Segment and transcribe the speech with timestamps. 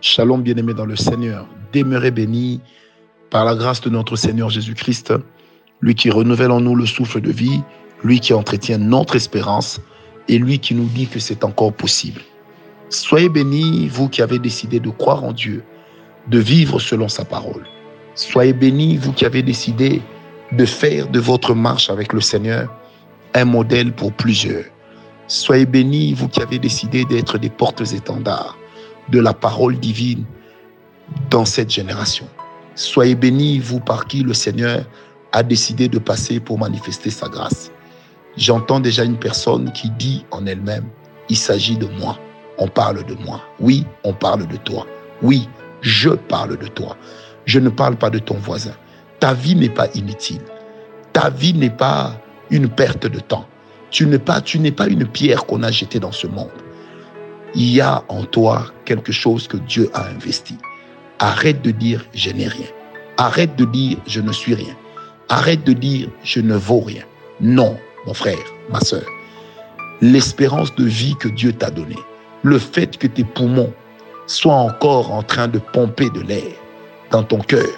[0.00, 1.48] Shalom bien-aimé dans le Seigneur.
[1.72, 2.60] Demeurez bénis
[3.30, 5.12] par la grâce de notre Seigneur Jésus-Christ,
[5.80, 7.62] lui qui renouvelle en nous le souffle de vie,
[8.04, 9.80] lui qui entretient notre espérance
[10.28, 12.20] et lui qui nous dit que c'est encore possible.
[12.90, 15.64] Soyez bénis, vous qui avez décidé de croire en Dieu,
[16.28, 17.66] de vivre selon sa parole.
[18.14, 20.00] Soyez bénis, vous qui avez décidé
[20.52, 22.72] de faire de votre marche avec le Seigneur
[23.34, 24.64] un modèle pour plusieurs.
[25.26, 28.56] Soyez bénis, vous qui avez décidé d'être des portes-étendards
[29.10, 30.24] de la parole divine
[31.30, 32.26] dans cette génération.
[32.74, 34.84] Soyez bénis, vous par qui le Seigneur
[35.32, 37.70] a décidé de passer pour manifester sa grâce.
[38.36, 40.84] J'entends déjà une personne qui dit en elle-même,
[41.28, 42.18] il s'agit de moi,
[42.58, 43.42] on parle de moi.
[43.60, 44.86] Oui, on parle de toi.
[45.22, 45.48] Oui,
[45.80, 46.96] je parle de toi.
[47.46, 48.74] Je ne parle pas de ton voisin.
[49.20, 50.42] Ta vie n'est pas inutile.
[51.12, 52.12] Ta vie n'est pas
[52.50, 53.46] une perte de temps.
[53.90, 56.50] Tu n'es pas, tu n'es pas une pierre qu'on a jetée dans ce monde
[57.54, 60.56] il y a en toi quelque chose que Dieu a investi.
[61.18, 62.66] Arrête de dire je n'ai rien.
[63.16, 64.76] Arrête de dire je ne suis rien.
[65.28, 67.02] Arrête de dire je ne vaux rien.
[67.40, 67.76] Non,
[68.06, 68.38] mon frère,
[68.70, 69.04] ma soeur.
[70.00, 71.98] L'espérance de vie que Dieu t'a donnée,
[72.42, 73.72] le fait que tes poumons
[74.26, 76.52] soient encore en train de pomper de l'air
[77.10, 77.68] dans ton cœur,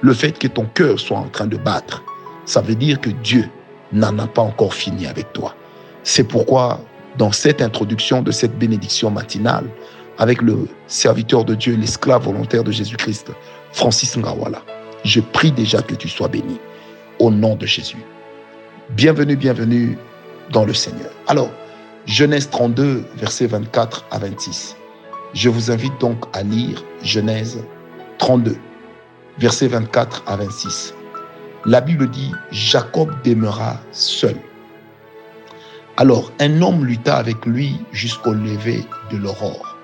[0.00, 2.02] le fait que ton cœur soit en train de battre,
[2.44, 3.48] ça veut dire que Dieu
[3.92, 5.54] n'en a pas encore fini avec toi.
[6.02, 6.80] C'est pourquoi
[7.18, 9.64] dans cette introduction de cette bénédiction matinale
[10.18, 13.32] avec le serviteur de Dieu, l'esclave volontaire de Jésus-Christ,
[13.72, 14.62] Francis Ngawala.
[15.04, 16.58] Je prie déjà que tu sois béni
[17.18, 18.02] au nom de Jésus.
[18.90, 19.98] Bienvenue, bienvenue
[20.50, 21.10] dans le Seigneur.
[21.26, 21.50] Alors,
[22.06, 24.76] Genèse 32, versets 24 à 26.
[25.34, 27.62] Je vous invite donc à lire Genèse
[28.18, 28.56] 32,
[29.38, 30.94] versets 24 à 26.
[31.66, 34.36] La Bible dit, Jacob demeura seul
[35.96, 39.76] alors un homme lutta avec lui jusqu'au lever de l'aurore.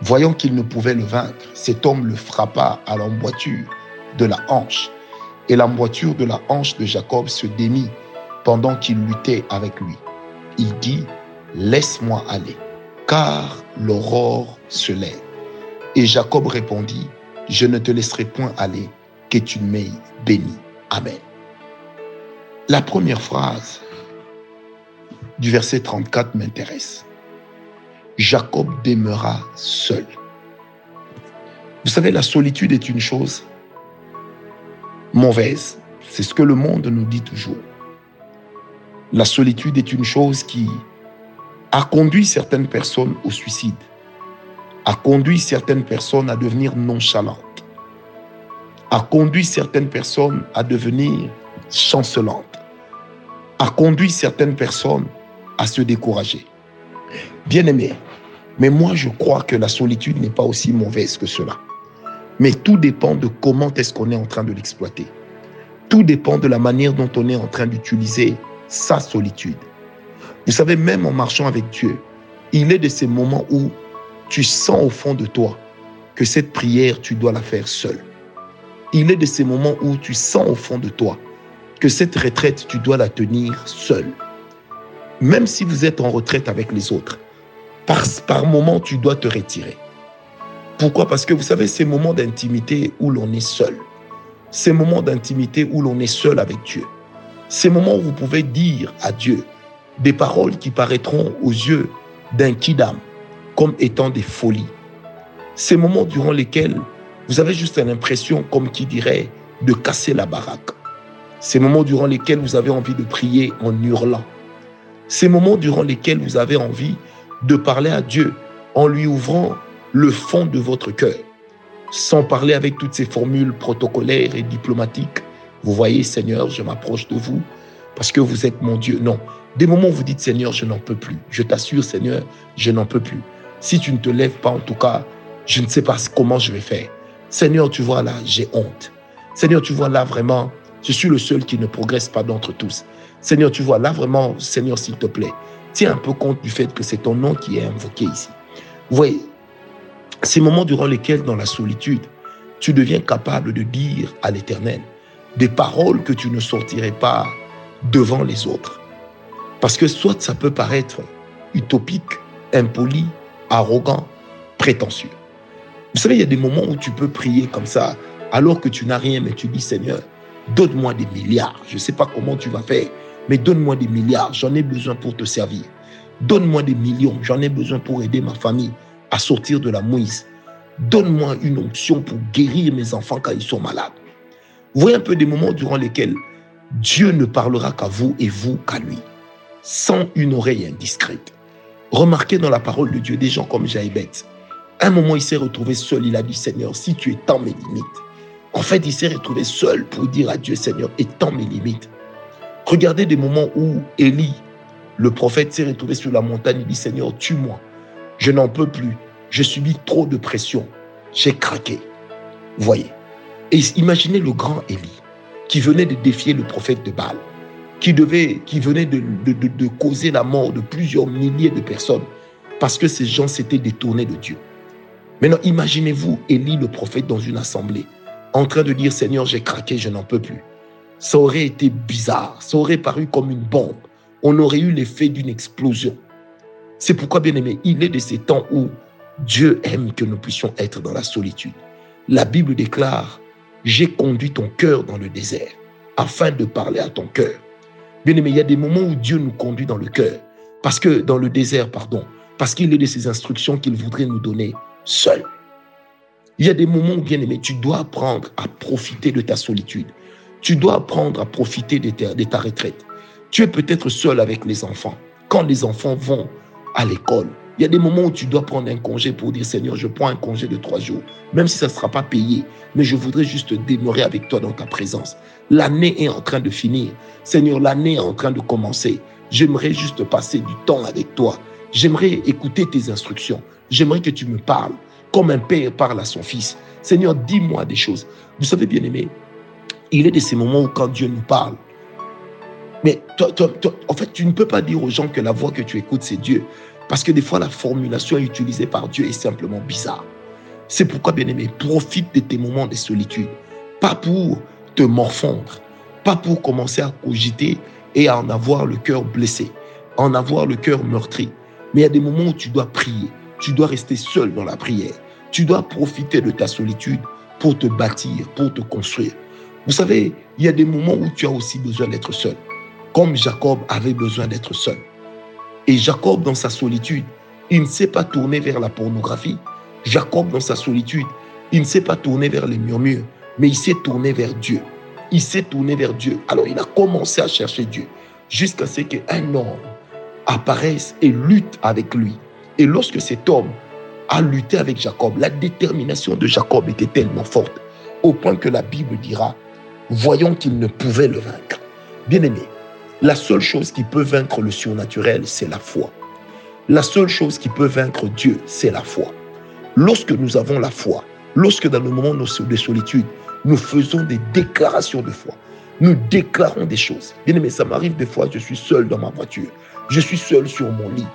[0.00, 3.68] Voyant qu'il ne pouvait le vaincre, cet homme le frappa à l'emboîture
[4.18, 4.90] de la hanche,
[5.48, 7.90] et l'emboîture de la hanche de Jacob se démit
[8.44, 9.96] pendant qu'il luttait avec lui.
[10.58, 11.04] Il dit,
[11.54, 12.56] Laisse-moi aller,
[13.06, 15.20] car l'aurore se lève.
[15.94, 17.08] Et Jacob répondit,
[17.48, 18.88] Je ne te laisserai point aller,
[19.30, 19.92] que tu m'aies
[20.24, 20.58] béni.
[20.90, 21.18] Amen.
[22.68, 23.83] La première phrase
[25.38, 27.04] du verset 34 m'intéresse.
[28.18, 30.06] Jacob demeura seul.
[31.84, 33.44] Vous savez, la solitude est une chose
[35.12, 35.78] mauvaise.
[36.08, 37.56] C'est ce que le monde nous dit toujours.
[39.12, 40.68] La solitude est une chose qui
[41.72, 43.74] a conduit certaines personnes au suicide,
[44.84, 47.64] a conduit certaines personnes à devenir nonchalantes,
[48.90, 51.30] a conduit certaines personnes à devenir
[51.70, 52.58] chancelantes,
[53.58, 55.06] a conduit certaines personnes
[55.58, 56.44] à se décourager.
[57.46, 57.92] Bien aimé,
[58.58, 61.58] mais moi je crois que la solitude n'est pas aussi mauvaise que cela.
[62.40, 65.06] Mais tout dépend de comment est-ce qu'on est en train de l'exploiter.
[65.88, 68.34] Tout dépend de la manière dont on est en train d'utiliser
[68.68, 69.56] sa solitude.
[70.46, 71.96] Vous savez, même en marchant avec Dieu,
[72.52, 73.70] il est de ces moments où
[74.28, 75.56] tu sens au fond de toi
[76.14, 78.02] que cette prière, tu dois la faire seul.
[78.92, 81.18] Il est de ces moments où tu sens au fond de toi
[81.80, 84.12] que cette retraite, tu dois la tenir seul
[85.20, 87.18] même si vous êtes en retraite avec les autres,
[87.86, 89.76] par, par moment, tu dois te retirer.
[90.78, 91.06] Pourquoi?
[91.06, 93.76] Parce que vous savez, ces moments d'intimité où l'on est seul,
[94.50, 96.84] ces moments d'intimité où l'on est seul avec Dieu,
[97.48, 99.44] ces moments où vous pouvez dire à Dieu
[100.00, 101.88] des paroles qui paraîtront aux yeux
[102.36, 102.96] d'un kidam
[103.56, 104.66] comme étant des folies.
[105.54, 106.80] Ces moments durant lesquels
[107.28, 109.28] vous avez juste l'impression, comme qui dirait,
[109.62, 110.70] de casser la baraque.
[111.40, 114.24] Ces moments durant lesquels vous avez envie de prier en hurlant.
[115.08, 116.96] Ces moments durant lesquels vous avez envie
[117.42, 118.32] de parler à Dieu
[118.74, 119.54] en lui ouvrant
[119.92, 121.14] le fond de votre cœur,
[121.90, 125.22] sans parler avec toutes ces formules protocolaires et diplomatiques.
[125.62, 127.40] Vous voyez, Seigneur, je m'approche de vous
[127.94, 128.98] parce que vous êtes mon Dieu.
[129.00, 129.20] Non,
[129.56, 131.16] des moments où vous dites, Seigneur, je n'en peux plus.
[131.30, 132.22] Je t'assure, Seigneur,
[132.56, 133.20] je n'en peux plus.
[133.60, 135.04] Si tu ne te lèves pas, en tout cas,
[135.46, 136.88] je ne sais pas comment je vais faire.
[137.28, 138.90] Seigneur, tu vois là, j'ai honte.
[139.34, 140.50] Seigneur, tu vois là, vraiment,
[140.82, 142.84] je suis le seul qui ne progresse pas d'entre tous.
[143.24, 145.32] Seigneur, tu vois, là vraiment, Seigneur, s'il te plaît,
[145.72, 148.28] tiens un peu compte du fait que c'est ton nom qui est invoqué ici.
[148.90, 149.18] Vous voyez,
[150.22, 152.02] ces moments durant lesquels, dans la solitude,
[152.60, 154.82] tu deviens capable de dire à l'Éternel
[155.38, 157.26] des paroles que tu ne sortirais pas
[157.90, 158.78] devant les autres.
[159.62, 161.00] Parce que soit ça peut paraître
[161.54, 162.02] utopique,
[162.52, 163.06] impoli,
[163.48, 164.06] arrogant,
[164.58, 165.08] prétentieux.
[165.94, 167.96] Vous savez, il y a des moments où tu peux prier comme ça,
[168.32, 170.00] alors que tu n'as rien, mais tu dis, Seigneur,
[170.54, 171.62] donne-moi des milliards.
[171.66, 172.88] Je ne sais pas comment tu vas faire,
[173.28, 175.62] mais donne-moi des milliards, j'en ai besoin pour te servir.
[176.20, 178.70] Donne-moi des millions, j'en ai besoin pour aider ma famille
[179.10, 180.26] à sortir de la mouise.
[180.78, 183.92] Donne-moi une onction pour guérir mes enfants quand ils sont malades.
[184.74, 186.14] Voyez un peu des moments durant lesquels
[186.80, 188.98] Dieu ne parlera qu'à vous et vous qu'à lui,
[189.62, 191.32] sans une oreille indiscrète.
[191.92, 194.10] Remarquez dans la parole de Dieu des gens comme Jaébet.
[194.80, 196.04] un moment, il s'est retrouvé seul.
[196.04, 197.84] Il a dit Seigneur, si tu étends mes limites.
[198.52, 201.88] En fait, il s'est retrouvé seul pour dire à Dieu Seigneur, étends mes limites.
[202.66, 204.34] Regardez des moments où Élie,
[204.96, 206.58] le prophète, s'est retrouvé sur la montagne.
[206.60, 207.60] Il dit Seigneur, tue-moi.
[208.18, 208.96] Je n'en peux plus.
[209.30, 210.66] Je subis trop de pression.
[211.12, 211.80] J'ai craqué.
[212.58, 212.90] Voyez.
[213.52, 215.02] Et imaginez le grand Élie
[215.48, 217.16] qui venait de défier le prophète de Baal,
[217.80, 222.02] qui, devait, qui venait de, de causer la mort de plusieurs milliers de personnes
[222.60, 224.36] parce que ces gens s'étaient détournés de Dieu.
[225.20, 227.84] Maintenant, imaginez-vous Élie le prophète dans une assemblée,
[228.32, 230.42] en train de dire Seigneur, j'ai craqué, je n'en peux plus.
[231.04, 233.76] Ça aurait été bizarre, ça aurait paru comme une bombe.
[234.22, 235.94] On aurait eu l'effet d'une explosion.
[236.78, 238.68] C'est pourquoi, bien aimé, il est de ces temps où
[239.18, 241.52] Dieu aime que nous puissions être dans la solitude.
[242.08, 243.20] La Bible déclare,
[243.66, 245.50] j'ai conduit ton cœur dans le désert
[245.98, 247.38] afin de parler à ton cœur.
[248.06, 250.18] Bien aimé, il y a des moments où Dieu nous conduit dans le cœur,
[250.62, 252.06] parce que dans le désert, pardon,
[252.38, 254.54] parce qu'il est de ces instructions qu'il voudrait nous donner
[254.86, 255.22] seul.
[256.38, 259.36] Il y a des moments où, bien aimé, tu dois apprendre à profiter de ta
[259.36, 259.88] solitude.
[260.44, 262.84] Tu dois apprendre à profiter de ta, retraite.
[263.30, 264.94] Tu es peut-être seul avec les enfants.
[265.30, 266.28] Quand les enfants vont
[266.74, 269.46] à l'école, il y a des moments où tu dois prendre un congé pour dire
[269.46, 271.00] Seigneur, je prends un congé de trois jours,
[271.32, 272.44] même si ça ne sera pas payé,
[272.74, 275.16] mais je voudrais juste demeurer avec toi dans ta présence.
[275.48, 276.92] L'année est en train de finir.
[277.22, 279.00] Seigneur, l'année est en train de commencer.
[279.30, 281.38] J'aimerais juste passer du temps avec toi.
[281.72, 283.40] J'aimerais écouter tes instructions.
[283.70, 284.74] J'aimerais que tu me parles
[285.14, 286.58] comme un père parle à son fils.
[286.82, 288.04] Seigneur, dis-moi des choses.
[288.40, 289.08] Vous savez, bien aimé,
[289.90, 291.56] il est de ces moments où quand Dieu nous parle,
[292.84, 293.28] mais toi,
[293.88, 296.02] en fait, tu ne peux pas dire aux gens que la voix que tu écoutes,
[296.02, 296.44] c'est Dieu.
[296.88, 300.04] Parce que des fois, la formulation utilisée par Dieu est simplement bizarre.
[300.68, 303.28] C'est pourquoi, bien-aimé, profite de tes moments de solitude.
[303.80, 304.38] Pas pour
[304.74, 305.60] te morfondre,
[306.04, 307.58] pas pour commencer à cogiter
[307.94, 309.50] et à en avoir le cœur blessé,
[309.96, 311.30] en avoir le cœur meurtri.
[311.72, 313.08] Mais il y a des moments où tu dois prier,
[313.40, 314.92] tu dois rester seul dans la prière.
[315.30, 317.00] Tu dois profiter de ta solitude
[317.40, 319.12] pour te bâtir, pour te construire.
[319.66, 322.36] Vous savez, il y a des moments où tu as aussi besoin d'être seul,
[322.92, 324.76] comme Jacob avait besoin d'être seul.
[325.66, 327.04] Et Jacob, dans sa solitude,
[327.50, 329.38] il ne s'est pas tourné vers la pornographie.
[329.84, 331.06] Jacob, dans sa solitude,
[331.50, 333.04] il ne s'est pas tourné vers les murmures,
[333.38, 334.60] mais il s'est tourné vers Dieu.
[335.10, 336.18] Il s'est tourné vers Dieu.
[336.28, 337.86] Alors il a commencé à chercher Dieu
[338.28, 339.56] jusqu'à ce qu'un homme
[340.26, 342.18] apparaisse et lutte avec lui.
[342.58, 343.48] Et lorsque cet homme
[344.10, 347.52] a lutté avec Jacob, la détermination de Jacob était tellement forte,
[348.02, 349.34] au point que la Bible dira,
[349.90, 351.60] voyons qu'il ne pouvait le vaincre.
[352.08, 352.42] Bien aimé,
[353.02, 355.90] la seule chose qui peut vaincre le surnaturel, c'est la foi.
[356.68, 359.12] La seule chose qui peut vaincre Dieu, c'est la foi.
[359.76, 361.04] Lorsque nous avons la foi,
[361.34, 363.06] lorsque dans le moment de solitude,
[363.44, 365.34] nous faisons des déclarations de foi,
[365.80, 367.14] nous déclarons des choses.
[367.26, 369.50] Bien aimé, ça m'arrive des fois, je suis seul dans ma voiture,
[369.90, 371.06] je suis seul sur mon lit.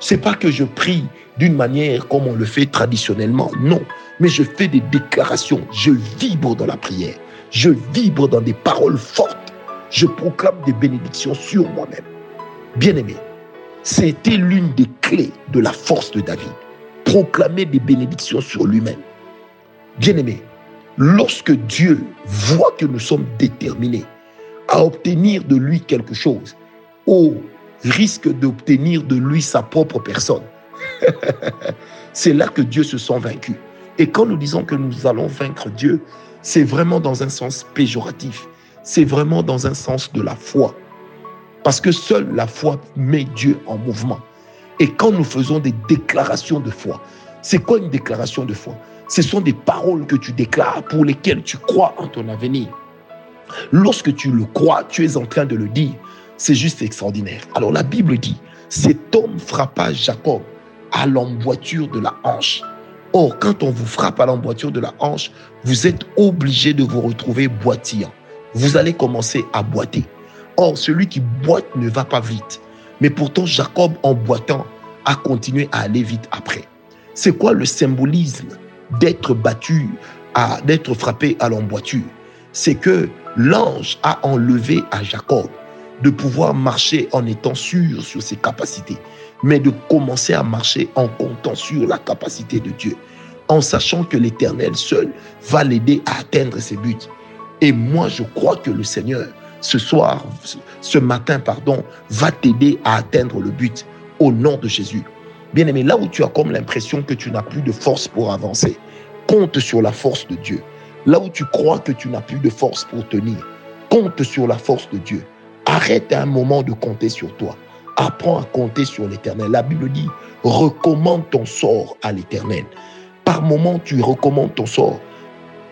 [0.00, 1.04] C'est pas que je prie
[1.38, 3.82] d'une manière comme on le fait traditionnellement, non,
[4.20, 7.16] mais je fais des déclarations, je vibre dans la prière,
[7.54, 9.44] je vibre dans des paroles fortes
[9.94, 12.04] je proclame des bénédictions sur moi-même.
[12.76, 13.14] Bien-aimé,
[13.84, 16.50] c'était l'une des clés de la force de David.
[17.04, 18.98] Proclamer des bénédictions sur lui-même.
[20.00, 20.42] Bien-aimé,
[20.98, 24.04] lorsque Dieu voit que nous sommes déterminés
[24.66, 26.56] à obtenir de lui quelque chose,
[27.06, 27.34] au
[27.84, 30.42] risque d'obtenir de lui sa propre personne,
[32.12, 33.54] c'est là que Dieu se sent vaincu.
[33.98, 36.00] Et quand nous disons que nous allons vaincre Dieu,
[36.44, 38.46] c'est vraiment dans un sens péjoratif
[38.84, 40.74] c'est vraiment dans un sens de la foi.
[41.64, 44.20] Parce que seule la foi met Dieu en mouvement.
[44.78, 47.00] Et quand nous faisons des déclarations de foi,
[47.42, 48.74] c'est quoi une déclaration de foi?
[49.08, 52.68] Ce sont des paroles que tu déclares pour lesquelles tu crois en ton avenir.
[53.72, 55.92] Lorsque tu le crois, tu es en train de le dire.
[56.36, 57.42] C'est juste extraordinaire.
[57.54, 58.36] Alors la Bible dit,
[58.68, 60.42] cet homme frappa Jacob
[60.92, 62.62] à l'emboîture de la hanche.
[63.14, 65.30] Or, quand on vous frappe à l'emboîture de la hanche,
[65.64, 68.12] vous êtes obligé de vous retrouver boitillant
[68.54, 70.04] vous allez commencer à boiter.
[70.56, 72.60] Or, celui qui boite ne va pas vite.
[73.00, 74.64] Mais pourtant, Jacob, en boitant,
[75.04, 76.64] a continué à aller vite après.
[77.14, 78.48] C'est quoi le symbolisme
[79.00, 79.90] d'être battu,
[80.64, 82.04] d'être frappé à l'emboîture?
[82.52, 85.48] C'est que l'ange a enlevé à Jacob
[86.02, 88.96] de pouvoir marcher en étant sûr sur ses capacités,
[89.42, 92.96] mais de commencer à marcher en comptant sur la capacité de Dieu,
[93.48, 95.10] en sachant que l'Éternel seul
[95.50, 96.96] va l'aider à atteindre ses buts.
[97.60, 99.26] Et moi, je crois que le Seigneur,
[99.60, 100.24] ce soir,
[100.80, 103.86] ce matin, pardon, va t'aider à atteindre le but
[104.18, 105.02] au nom de Jésus.
[105.54, 108.32] Bien aimé, là où tu as comme l'impression que tu n'as plus de force pour
[108.32, 108.76] avancer,
[109.26, 110.62] compte sur la force de Dieu.
[111.06, 113.46] Là où tu crois que tu n'as plus de force pour tenir,
[113.90, 115.24] compte sur la force de Dieu.
[115.66, 117.56] Arrête un moment de compter sur toi.
[117.96, 119.50] Apprends à compter sur l'éternel.
[119.50, 120.08] La Bible dit,
[120.42, 122.64] recommande ton sort à l'éternel.
[123.24, 125.00] Par moment, tu recommandes ton sort,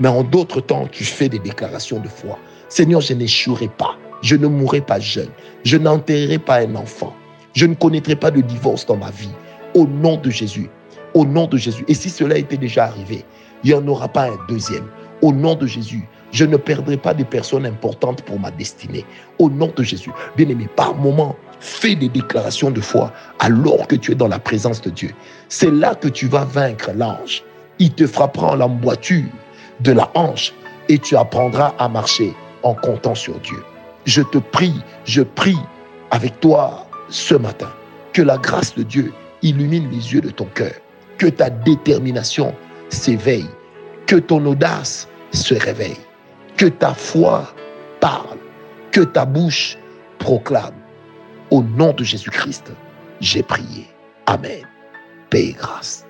[0.00, 2.38] mais en d'autres temps, tu fais des déclarations de foi.
[2.68, 3.96] Seigneur, je n'échouerai pas.
[4.22, 5.28] Je ne mourrai pas jeune.
[5.64, 7.12] Je n'enterrerai pas un enfant.
[7.54, 9.30] Je ne connaîtrai pas de divorce dans ma vie.
[9.74, 10.70] Au nom de Jésus.
[11.14, 11.84] Au nom de Jésus.
[11.88, 13.24] Et si cela était déjà arrivé,
[13.64, 14.86] il n'y en aura pas un deuxième.
[15.20, 19.04] Au nom de Jésus, je ne perdrai pas de personnes importantes pour ma destinée.
[19.38, 20.10] Au nom de Jésus.
[20.36, 24.80] Bien-aimé, par moment, fais des déclarations de foi alors que tu es dans la présence
[24.82, 25.10] de Dieu.
[25.48, 27.44] C'est là que tu vas vaincre l'ange.
[27.78, 29.30] Il te frappera en l'emboîture
[29.80, 30.52] de la hanche
[30.88, 33.62] et tu apprendras à marcher en comptant sur Dieu.
[34.06, 35.58] Je te prie, je prie
[36.10, 37.70] avec toi ce matin
[38.12, 40.74] que la grâce de Dieu illumine les yeux de ton cœur,
[41.18, 42.54] que ta détermination
[42.88, 43.48] s'éveille,
[44.06, 46.00] que ton audace se réveille,
[46.56, 47.54] que ta foi
[48.00, 48.38] parle,
[48.90, 49.78] que ta bouche
[50.18, 50.81] proclame.
[51.52, 52.72] Au nom de Jésus-Christ,
[53.20, 53.86] j'ai prié.
[54.24, 54.66] Amen.
[55.28, 56.06] Paix et grâce.